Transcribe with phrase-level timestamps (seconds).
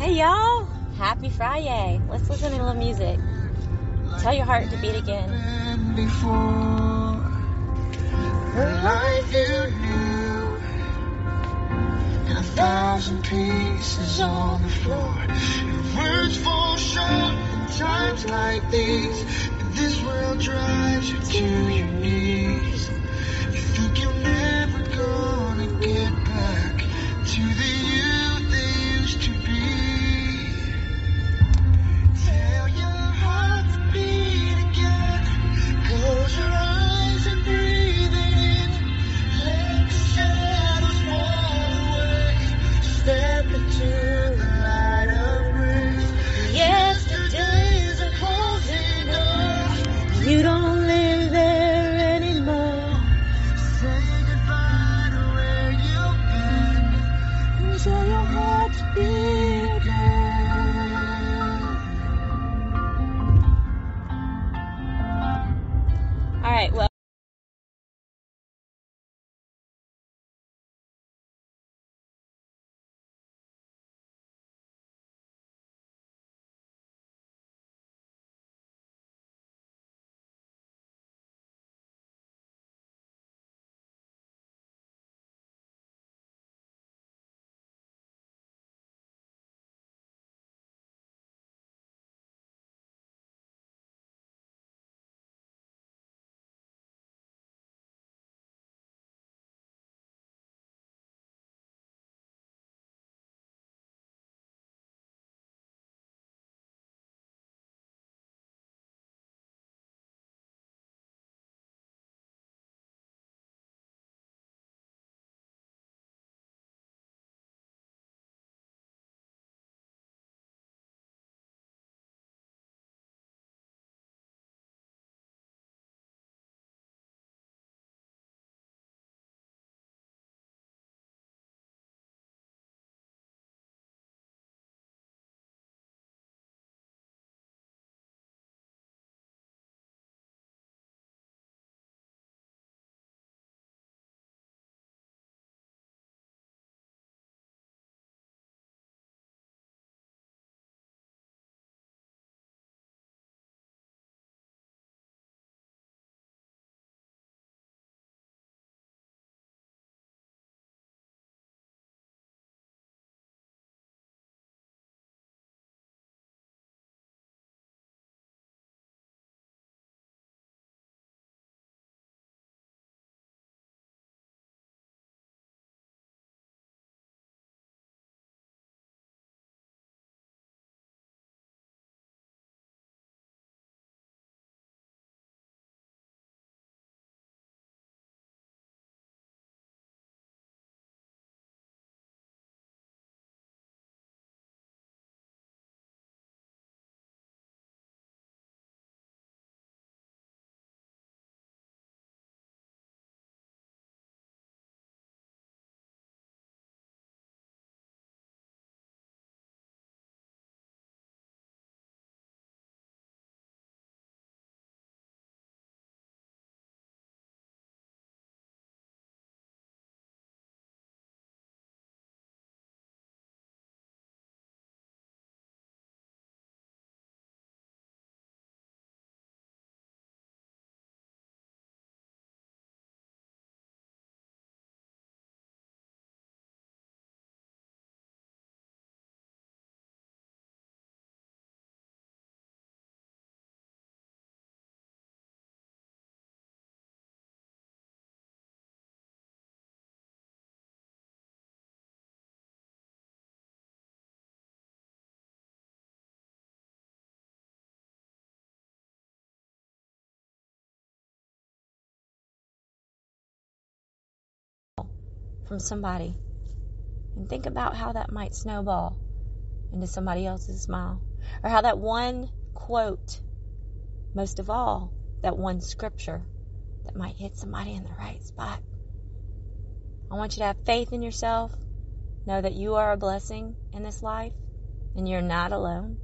[0.00, 0.66] Hey y'all,
[0.96, 2.00] happy Friday.
[2.08, 3.20] Let's listen to a little music.
[4.22, 5.94] Tell your heart to beat again.
[5.94, 7.20] Before
[8.82, 10.56] life you knew,
[12.28, 15.14] and a thousand pieces on the floor.
[15.98, 19.48] Words fall short in times like these.
[19.60, 22.99] And this world drives you to your knees.
[66.42, 66.89] All right, well.
[265.50, 266.14] From somebody.
[267.16, 268.96] And think about how that might snowball
[269.72, 271.02] into somebody else's smile.
[271.42, 273.20] Or how that one quote
[274.14, 274.92] most of all
[275.22, 276.22] that one scripture
[276.84, 278.62] that might hit somebody in the right spot.
[280.08, 281.52] I want you to have faith in yourself.
[282.26, 284.32] Know that you are a blessing in this life
[284.94, 285.98] and you're not alone.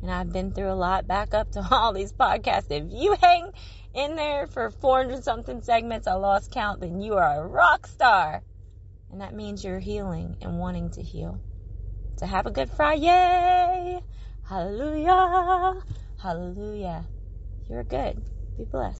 [0.00, 2.70] And i've been through a lot back up to all these podcasts.
[2.70, 3.50] If you hang
[3.92, 8.42] in there for 400 something segments i lost count then you are a rock star
[9.10, 11.42] and that means you're healing and wanting to heal.
[12.18, 14.00] So have a good Friday.
[14.44, 15.80] Hallelujah.
[16.18, 17.08] Hallelujah.
[17.68, 18.22] You're good.
[18.56, 18.96] Be blessed.